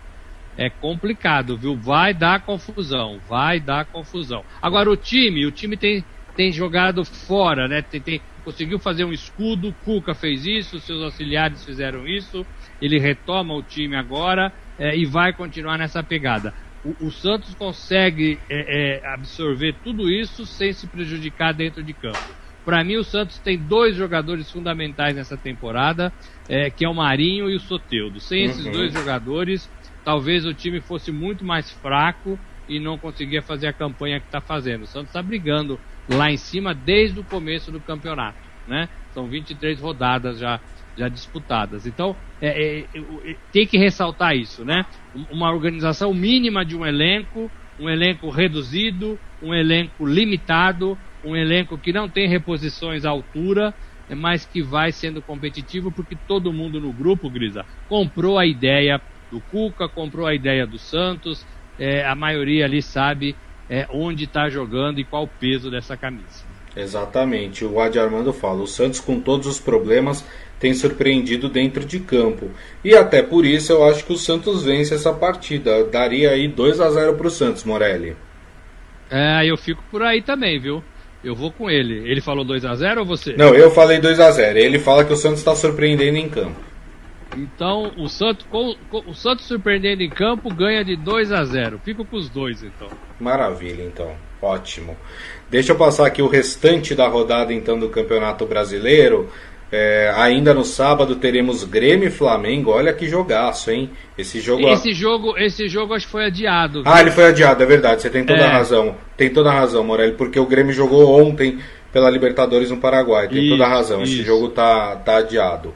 [0.58, 1.76] É complicado, viu?
[1.76, 4.44] Vai dar confusão, vai dar confusão.
[4.60, 6.04] Agora o time, o time tem,
[6.36, 7.80] tem jogado fora, né?
[7.80, 12.44] Tem, tem, conseguiu fazer um escudo, Cuca fez isso, seus auxiliares fizeram isso
[12.80, 16.52] ele retoma o time agora é, e vai continuar nessa pegada.
[16.82, 22.36] O, o Santos consegue é, é, absorver tudo isso sem se prejudicar dentro de campo.
[22.64, 26.12] Para mim, o Santos tem dois jogadores fundamentais nessa temporada,
[26.48, 28.20] é, que é o Marinho e o Soteudo.
[28.20, 28.72] Sem esses uhum.
[28.72, 29.70] dois jogadores,
[30.04, 34.40] talvez o time fosse muito mais fraco e não conseguia fazer a campanha que está
[34.40, 34.82] fazendo.
[34.82, 38.88] O Santos está brigando lá em cima desde o começo do campeonato, né?
[39.12, 40.60] São 23 rodadas já
[40.96, 41.86] já disputadas.
[41.86, 44.86] Então, é, é, é, tem que ressaltar isso, né?
[45.30, 51.92] Uma organização mínima de um elenco, um elenco reduzido, um elenco limitado, um elenco que
[51.92, 53.74] não tem reposições à altura,
[54.10, 59.40] mas que vai sendo competitivo porque todo mundo no grupo, Grisa, comprou a ideia do
[59.40, 61.46] Cuca, comprou a ideia do Santos,
[61.78, 63.34] é, a maioria ali sabe
[63.68, 66.44] é, onde está jogando e qual o peso dessa camisa.
[66.76, 70.26] Exatamente, o Adi Armando fala, o Santos com todos os problemas
[70.58, 72.50] tem surpreendido dentro de campo.
[72.84, 75.84] E até por isso eu acho que o Santos vence essa partida.
[75.84, 78.16] Daria aí 2 a 0 para o Santos, Morelli.
[79.10, 80.82] É, eu fico por aí também, viu?
[81.24, 82.08] Eu vou com ele.
[82.08, 83.34] Ele falou 2 a 0 ou você?
[83.36, 86.60] Não, eu falei 2 a 0 Ele fala que o Santos está surpreendendo em campo.
[87.36, 92.16] Então, o Santos, o Santos surpreendendo em campo ganha de 2 a 0 Fico com
[92.16, 92.88] os dois, então.
[93.18, 94.14] Maravilha, então.
[94.40, 94.96] Ótimo.
[95.50, 99.30] Deixa eu passar aqui o restante da rodada, então, do Campeonato Brasileiro.
[99.76, 102.70] É, ainda no sábado teremos Grêmio e Flamengo.
[102.70, 103.90] Olha que jogaço, hein?
[104.16, 104.68] Esse jogo.
[104.68, 106.84] Esse jogo, esse jogo acho que foi adiado.
[106.84, 106.92] Viu?
[106.92, 108.00] Ah, ele foi adiado, é verdade.
[108.00, 108.44] Você tem toda é.
[108.44, 108.94] a razão.
[109.16, 111.58] Tem toda a razão, Morelli, porque o Grêmio jogou ontem
[111.92, 113.26] pela Libertadores no Paraguai.
[113.26, 114.00] Tem isso, toda a razão.
[114.04, 114.12] Isso.
[114.12, 115.74] Esse jogo tá, tá adiado.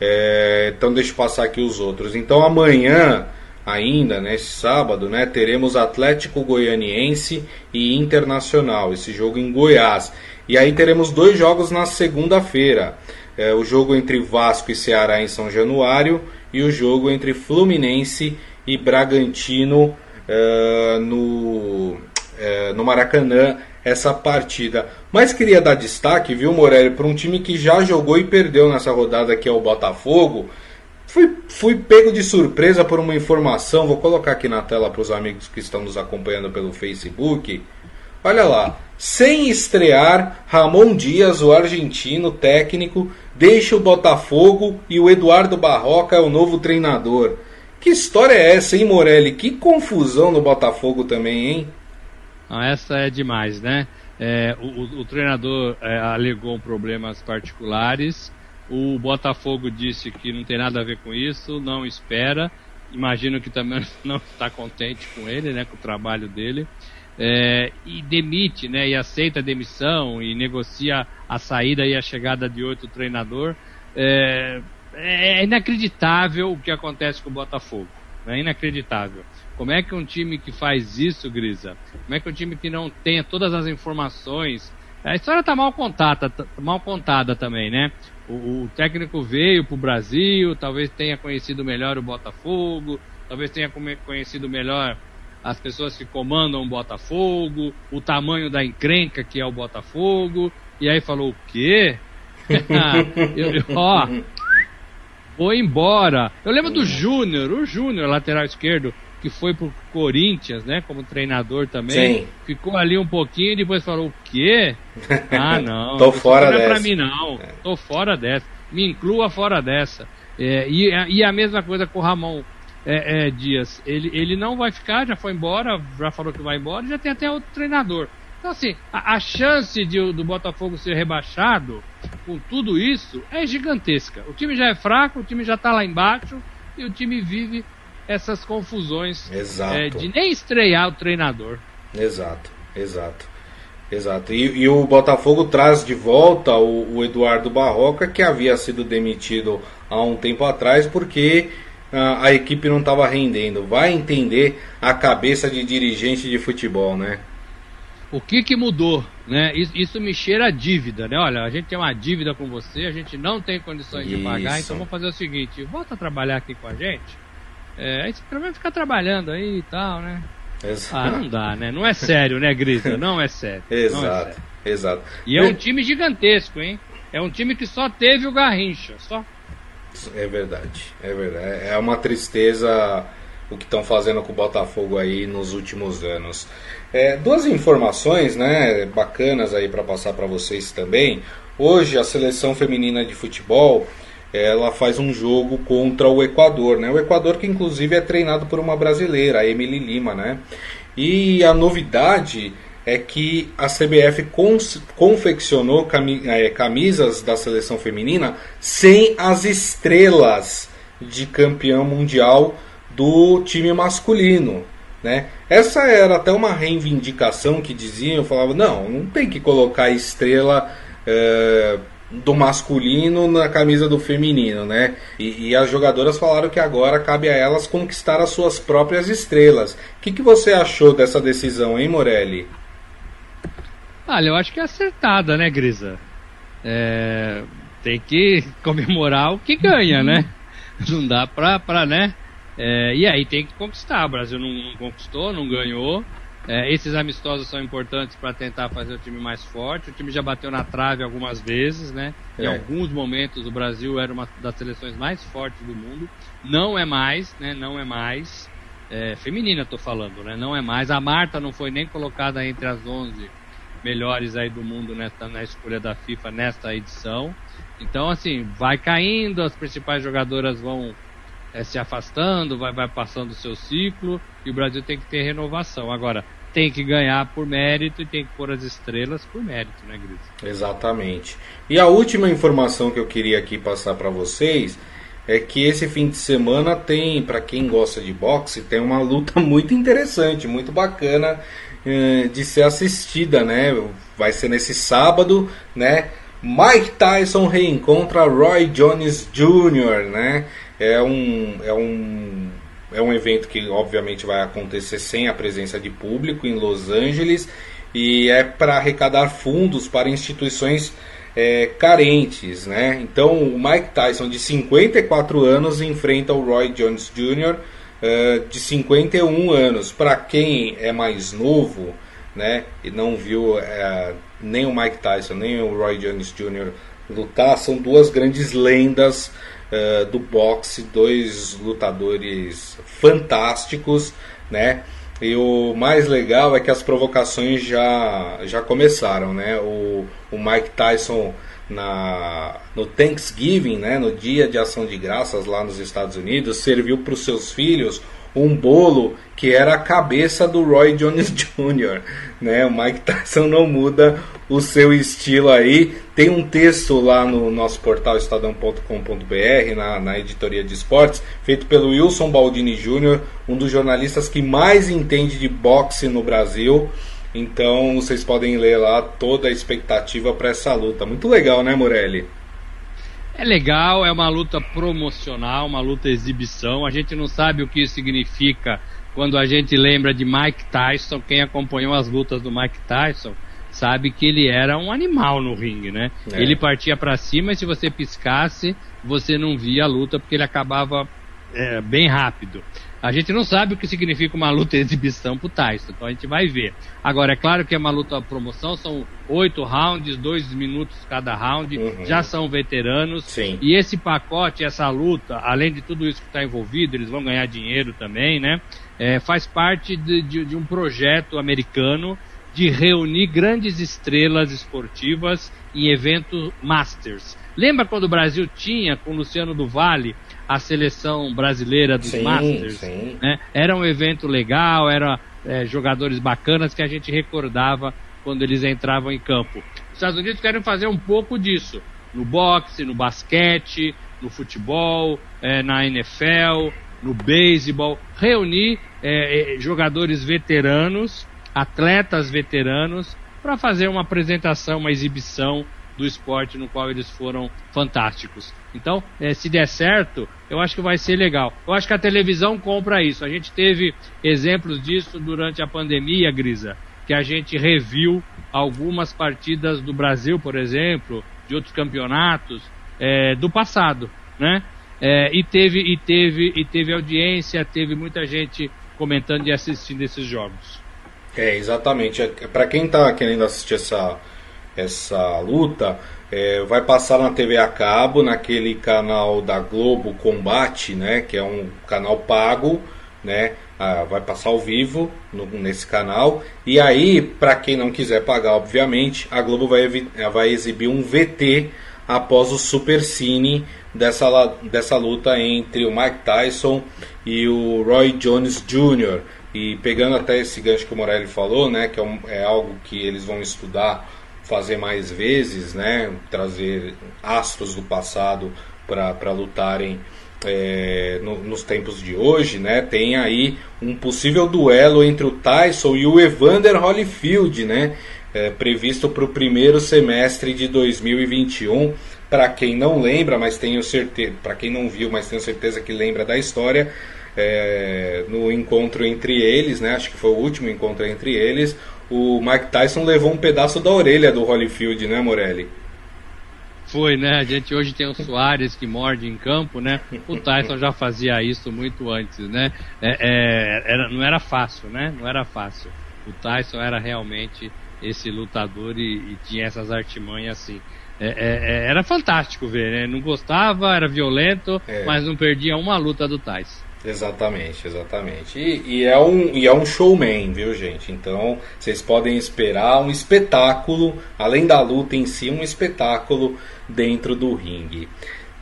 [0.00, 2.14] É, então deixa eu passar aqui os outros.
[2.14, 3.26] Então amanhã,
[3.66, 7.42] ainda, nesse sábado, né, teremos Atlético Goianiense
[7.74, 8.92] e Internacional.
[8.92, 10.12] Esse jogo em Goiás.
[10.48, 12.96] E aí teremos dois jogos na segunda-feira
[13.40, 16.20] é, o jogo entre Vasco e Ceará em São Januário
[16.52, 19.96] e o jogo entre Fluminense e Bragantino
[20.28, 21.96] é, no,
[22.38, 24.90] é, no Maracanã essa partida.
[25.10, 28.92] Mas queria dar destaque, viu, Morelli, para um time que já jogou e perdeu nessa
[28.92, 30.50] rodada, que é o Botafogo.
[31.06, 35.10] Fui, fui pego de surpresa por uma informação, vou colocar aqui na tela para os
[35.10, 37.62] amigos que estão nos acompanhando pelo Facebook.
[38.22, 45.56] Olha lá, sem estrear, Ramon Dias, o argentino técnico, deixa o Botafogo e o Eduardo
[45.56, 47.38] Barroca é o novo treinador.
[47.80, 49.32] Que história é essa, hein, Morelli?
[49.32, 51.68] Que confusão no Botafogo também, hein?
[52.46, 53.88] Ah, essa é demais, né?
[54.20, 58.30] É, o, o, treinador é, alegou problemas particulares.
[58.68, 62.52] O Botafogo disse que não tem nada a ver com isso, não espera.
[62.92, 66.68] Imagino que também não está contente com ele, né, com o trabalho dele
[67.22, 72.48] é, e demite, né, e aceita a demissão e negocia a saída e a chegada
[72.48, 73.54] de outro treinador,
[73.94, 74.62] é,
[74.94, 77.90] é inacreditável o que acontece com o Botafogo.
[78.26, 79.24] É inacreditável.
[79.54, 81.76] Como é que um time que faz isso, Grisa?
[81.92, 84.74] Como é que um time que não tenha todas as informações?
[85.04, 87.90] A história está mal contada, tá mal contada também, né?
[88.26, 93.70] O, o técnico veio para o Brasil, talvez tenha conhecido melhor o Botafogo, talvez tenha
[94.04, 94.98] conhecido melhor
[95.42, 100.88] as pessoas que comandam o Botafogo, o tamanho da encrenca que é o Botafogo, e
[100.88, 101.96] aí falou o quê?
[103.36, 104.08] eu, eu, ó,
[105.36, 106.30] vou embora.
[106.44, 111.66] Eu lembro do Júnior, o Júnior, lateral esquerdo, que foi pro Corinthians, né, como treinador
[111.66, 112.20] também.
[112.20, 112.26] Sim.
[112.44, 114.74] Ficou ali um pouquinho e depois falou o quê?
[115.30, 115.96] Ah, não.
[115.96, 116.68] Tô fora não é dessa.
[116.70, 117.38] pra mim não.
[117.42, 117.52] É.
[117.62, 118.46] Tô fora dessa.
[118.72, 120.06] Me inclua fora dessa.
[120.38, 122.42] É, e, e a mesma coisa com o Ramon
[122.84, 126.56] é, é, Dias, ele, ele não vai ficar, já foi embora, já falou que vai
[126.56, 128.08] embora, já tem até outro treinador.
[128.38, 131.82] Então, assim, a, a chance de, do Botafogo ser rebaixado
[132.24, 134.24] com tudo isso é gigantesca.
[134.28, 136.42] O time já é fraco, o time já está lá embaixo
[136.76, 137.64] e o time vive
[138.08, 141.58] essas confusões é, de nem estrear o treinador.
[141.94, 143.28] Exato, exato.
[143.90, 144.32] Exato.
[144.32, 149.60] E, e o Botafogo traz de volta o, o Eduardo Barroca, que havia sido demitido
[149.88, 151.50] há um tempo atrás, porque
[151.92, 153.66] a, a equipe não estava rendendo.
[153.66, 157.20] Vai entender a cabeça de dirigente de futebol, né?
[158.12, 159.52] O que que mudou, né?
[159.54, 161.16] Isso, isso, me cheira a dívida, né?
[161.16, 164.16] Olha, a gente tem uma dívida com você, a gente não tem condições isso.
[164.16, 167.16] de pagar, então vamos fazer o seguinte, volta a trabalhar aqui com a gente.
[167.78, 170.22] É, aí você vai ficar trabalhando aí e tal, né?
[170.62, 170.96] Exato.
[170.96, 171.70] Ah, não dá, né?
[171.70, 172.96] Não é sério, né, Grisa?
[172.98, 173.62] Não é sério.
[173.70, 174.42] exato, é sério.
[174.64, 175.02] exato.
[175.24, 176.80] E é um time gigantesco, hein?
[177.12, 179.24] É um time que só teve o Garrincha, só.
[180.16, 181.68] É verdade, é verdade.
[181.68, 183.04] É uma tristeza
[183.50, 186.46] o que estão fazendo com o Botafogo aí nos últimos anos.
[186.92, 191.22] É, duas informações, né, bacanas aí para passar para vocês também.
[191.58, 193.86] Hoje a seleção feminina de futebol
[194.32, 196.88] ela faz um jogo contra o Equador, né?
[196.88, 200.38] O Equador que inclusive é treinado por uma brasileira, a Emily Lima, né?
[200.96, 202.52] E a novidade
[202.84, 204.26] é que a CBF
[204.96, 205.88] confeccionou
[206.24, 210.68] é, camisas da seleção feminina sem as estrelas
[211.00, 212.54] de campeão mundial
[212.90, 214.64] do time masculino.
[215.02, 215.26] Né?
[215.48, 220.70] Essa era até uma reivindicação que diziam, falavam, não, não tem que colocar estrela
[221.06, 221.78] é,
[222.10, 224.96] do masculino na camisa do feminino, né?
[225.18, 229.74] E, e, as jogadoras falaram que agora cabe a elas conquistar as suas próprias estrelas.
[229.74, 232.48] O que, que você achou dessa decisão, hein, Morelli?
[234.12, 236.00] Olha, eu acho que é acertada, né, Grisa?
[236.64, 237.44] É,
[237.80, 240.34] tem que comemorar o que ganha, né?
[240.88, 242.12] Não dá pra, pra né?
[242.56, 244.04] É, e aí tem que conquistar.
[244.04, 246.04] O Brasil não, não conquistou, não ganhou.
[246.48, 249.90] É, esses amistosos são importantes para tentar fazer o time mais forte.
[249.90, 252.12] O time já bateu na trave algumas vezes, né?
[252.36, 252.48] Em é.
[252.48, 256.10] alguns momentos o Brasil era uma das seleções mais fortes do mundo.
[256.42, 257.54] Não é mais, né?
[257.54, 258.50] Não é mais.
[258.90, 260.36] É, feminina, estou falando, né?
[260.36, 260.90] Não é mais.
[260.90, 263.30] A Marta não foi nem colocada entre as 11
[263.84, 267.34] melhores aí do mundo nesta, na escolha da FIFA nesta edição.
[267.80, 270.94] Então, assim, vai caindo, as principais jogadoras vão
[271.52, 275.22] é, se afastando, vai, vai passando o seu ciclo e o Brasil tem que ter
[275.22, 275.90] renovação.
[275.90, 279.98] Agora, tem que ganhar por mérito e tem que pôr as estrelas por mérito, né,
[279.98, 280.50] Gris?
[280.50, 281.36] Exatamente.
[281.68, 284.78] E a última informação que eu queria aqui passar para vocês
[285.28, 289.38] é que esse fim de semana tem, para quem gosta de boxe, tem uma luta
[289.40, 291.38] muito interessante, muito bacana
[291.84, 293.74] de ser assistida, né?
[294.16, 296.08] Vai ser nesse sábado, né?
[296.42, 300.46] Mike Tyson reencontra Roy Jones Jr., né?
[300.78, 302.48] É um, é um,
[302.92, 307.48] é um evento que obviamente vai acontecer sem a presença de público em Los Angeles
[307.94, 310.94] e é para arrecadar fundos para instituições
[311.36, 312.98] é, carentes, né?
[313.02, 317.56] Então o Mike Tyson de 54 anos enfrenta o Roy Jones Jr.
[318.02, 319.92] Uh, de 51 anos.
[319.92, 321.94] Para quem é mais novo,
[322.34, 326.70] né, e não viu uh, nem o Mike Tyson nem o Roy Jones Jr.
[327.10, 329.30] lutar, são duas grandes lendas
[329.70, 334.14] uh, do boxe, dois lutadores fantásticos,
[334.50, 334.82] né?
[335.20, 339.58] E o mais legal é que as provocações já, já começaram, né?
[339.58, 341.34] O, o Mike Tyson
[341.70, 343.98] na, no Thanksgiving, né?
[343.98, 348.02] No dia de ação de graças lá nos Estados Unidos, serviu para os seus filhos
[348.34, 352.02] um bolo que era a cabeça do Roy Jones Jr.
[352.40, 352.64] Né?
[352.66, 355.96] O Mike Tyson não muda o seu estilo aí.
[356.14, 361.88] Tem um texto lá no nosso portal estadão.com.br, na, na editoria de esportes, feito pelo
[361.88, 366.88] Wilson Baldini Jr., um dos jornalistas que mais entende de boxe no Brasil.
[367.34, 371.06] Então vocês podem ler lá toda a expectativa para essa luta.
[371.06, 372.26] Muito legal, né, Morelli?
[373.34, 376.84] É legal, é uma luta promocional, uma luta exibição.
[376.84, 378.80] A gente não sabe o que isso significa
[379.14, 381.20] quando a gente lembra de Mike Tyson.
[381.20, 383.34] Quem acompanhou as lutas do Mike Tyson
[383.70, 386.10] sabe que ele era um animal no ringue, né?
[386.32, 386.42] É.
[386.42, 390.42] Ele partia para cima e se você piscasse, você não via a luta porque ele
[390.42, 391.08] acabava
[391.54, 392.62] é, bem rápido.
[393.02, 396.10] A gente não sabe o que significa uma luta de exibição pro Tyson, então a
[396.10, 396.74] gente vai ver.
[397.02, 401.78] Agora, é claro que é uma luta promoção, são oito rounds, dois minutos cada round,
[401.78, 402.04] uhum.
[402.04, 403.24] já são veteranos.
[403.24, 403.58] Sim.
[403.62, 407.46] E esse pacote, essa luta, além de tudo isso que está envolvido, eles vão ganhar
[407.46, 408.60] dinheiro também, né?
[408.98, 412.18] É, faz parte de, de, de um projeto americano
[412.52, 417.38] de reunir grandes estrelas esportivas em evento Masters.
[417.60, 420.16] Lembra quando o Brasil tinha com o Luciano do Vale
[420.48, 422.78] a seleção brasileira dos sim, Masters.
[422.78, 423.18] Sim.
[423.20, 423.38] Né?
[423.52, 427.92] Era um evento legal, eram é, jogadores bacanas que a gente recordava
[428.24, 429.58] quando eles entravam em campo.
[429.88, 431.82] Os Estados Unidos querem fazer um pouco disso
[432.14, 436.70] no boxe, no basquete, no futebol, é, na NFL,
[437.02, 445.66] no beisebol, reunir é, é, jogadores veteranos, atletas veteranos, para fazer uma apresentação, uma exibição
[446.00, 448.52] do esporte no qual eles foram fantásticos.
[448.74, 451.52] Então, é, se der certo, eu acho que vai ser legal.
[451.66, 453.24] Eu acho que a televisão compra isso.
[453.24, 459.82] A gente teve exemplos disso durante a pandemia, Grisa, que a gente reviu algumas partidas
[459.82, 462.62] do Brasil, por exemplo, de outros campeonatos
[462.98, 464.62] é, do passado, né?
[465.02, 470.26] É, e teve e teve e teve audiência, teve muita gente comentando e assistindo esses
[470.26, 470.80] jogos.
[471.36, 472.20] É, exatamente.
[472.20, 474.18] É, Para quem está querendo assistir essa
[474.76, 475.98] essa luta,
[476.30, 481.42] é, vai passar na TV a cabo, naquele canal da Globo Combate, né, que é
[481.42, 482.80] um canal pago,
[483.22, 486.42] né, ah, vai passar ao vivo no, nesse canal.
[486.66, 489.88] E aí, para quem não quiser pagar, obviamente, a Globo vai,
[490.32, 491.70] vai exibir um VT
[492.06, 493.64] após o Super Cine
[493.94, 496.82] dessa, dessa luta entre o Mike Tyson
[497.24, 499.20] e o Roy Jones Jr.
[499.54, 502.76] E pegando até esse gancho que o Morelli falou, né, que é, um, é algo
[502.84, 504.08] que eles vão estudar
[504.50, 506.10] fazer mais vezes, né?
[506.28, 508.52] Trazer astros do passado
[508.84, 510.00] para lutarem
[510.44, 512.82] é, no, nos tempos de hoje, né?
[512.82, 517.96] Tem aí um possível duelo entre o Tyson e o Evander Holyfield, né?
[518.34, 521.94] É, previsto para o primeiro semestre de 2021.
[522.28, 525.92] Para quem não lembra, mas tenho certeza, para quem não viu, mas tenho certeza que
[525.92, 526.92] lembra da história,
[527.36, 529.94] é, no encontro entre eles, né?
[529.94, 531.76] Acho que foi o último encontro entre eles
[532.10, 535.68] o Mike Tyson levou um pedaço da orelha do Holyfield, né, Morelli?
[536.86, 537.38] Foi, né?
[537.38, 540.00] A gente hoje tem o Soares que morde em campo, né?
[540.26, 542.72] O Tyson já fazia isso muito antes, né?
[543.00, 545.14] É, é, era, não era fácil, né?
[545.16, 545.88] Não era fácil.
[546.26, 547.70] O Tyson era realmente
[548.02, 550.80] esse lutador e, e tinha essas artimanhas assim.
[551.20, 553.06] É, é, é era fantástico ver, né?
[553.06, 555.04] Não gostava, era violento, é.
[555.04, 556.89] mas não perdia uma luta do Tyson.
[557.04, 558.58] Exatamente, exatamente.
[558.58, 561.10] E, e, é um, e é um showman, viu, gente?
[561.10, 567.54] Então vocês podem esperar um espetáculo, além da luta em si, um espetáculo dentro do
[567.54, 568.08] ringue.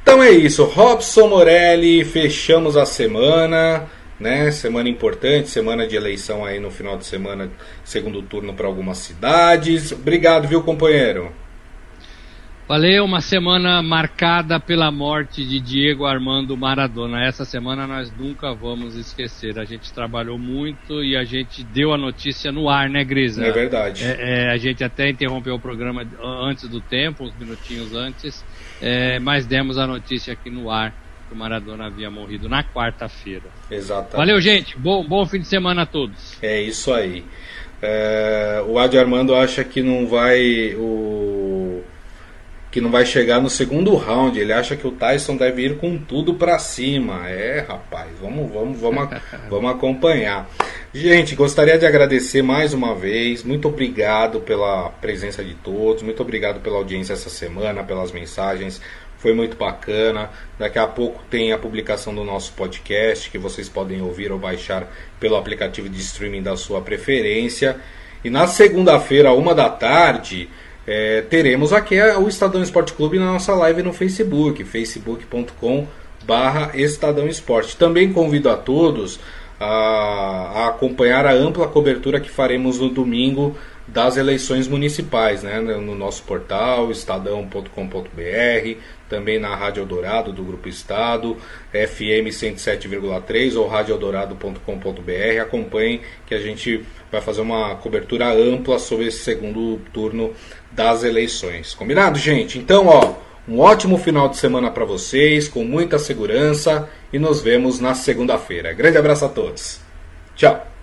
[0.03, 3.89] Então é isso, Robson Morelli, fechamos a semana,
[4.20, 4.51] né?
[4.53, 7.51] Semana importante, semana de eleição aí no final de semana,
[7.84, 9.91] segundo turno para algumas cidades.
[9.91, 11.32] Obrigado, viu, companheiro?
[12.68, 17.24] Valeu, uma semana marcada pela morte de Diego Armando Maradona.
[17.24, 19.58] Essa semana nós nunca vamos esquecer.
[19.58, 23.42] A gente trabalhou muito e a gente deu a notícia no ar, né, Grisa?
[23.42, 24.04] É verdade.
[24.04, 28.44] É, é, a gente até interrompeu o programa antes do tempo, uns minutinhos antes,
[28.82, 30.92] é, mas demos a notícia aqui no ar
[31.26, 33.46] que o Maradona havia morrido na quarta-feira.
[33.70, 34.16] Exatamente.
[34.16, 34.78] Valeu, gente.
[34.78, 36.36] Bom, bom fim de semana a todos.
[36.42, 37.24] É isso aí.
[37.80, 40.74] É, o Adi Armando acha que não vai.
[40.74, 41.57] O
[42.70, 44.38] que não vai chegar no segundo round.
[44.38, 47.28] Ele acha que o Tyson deve ir com tudo para cima.
[47.28, 49.08] É, rapaz, vamos, vamos, vamos,
[49.48, 50.48] vamos acompanhar.
[50.92, 53.42] Gente, gostaria de agradecer mais uma vez.
[53.42, 56.02] Muito obrigado pela presença de todos.
[56.02, 58.80] Muito obrigado pela audiência essa semana, pelas mensagens.
[59.18, 60.30] Foi muito bacana.
[60.58, 64.88] Daqui a pouco tem a publicação do nosso podcast que vocês podem ouvir ou baixar
[65.18, 67.76] pelo aplicativo de streaming da sua preferência.
[68.24, 70.48] E na segunda-feira, uma da tarde,
[70.91, 75.86] é, teremos aqui o Estadão Esporte Clube na nossa live no Facebook, facebook.com
[76.24, 77.76] barra Estadão Esporte.
[77.76, 79.20] Também convido a todos
[79.61, 83.55] a, a, acompanhar a ampla cobertura que faremos no domingo
[83.86, 88.78] das eleições municipais, né, no nosso portal estadão.com.br,
[89.09, 91.36] também na Rádio Eldorado do Grupo Estado,
[91.72, 95.40] FM 107,3 ou radioeldorado.com.br.
[95.40, 100.32] Acompanhem que a gente vai fazer uma cobertura ampla sobre esse segundo turno
[100.70, 101.74] das eleições.
[101.74, 102.59] Combinado, gente?
[102.59, 103.14] Então, ó,
[103.48, 108.72] um ótimo final de semana para vocês, com muita segurança e nos vemos na segunda-feira.
[108.72, 109.80] Grande abraço a todos.
[110.36, 110.78] Tchau.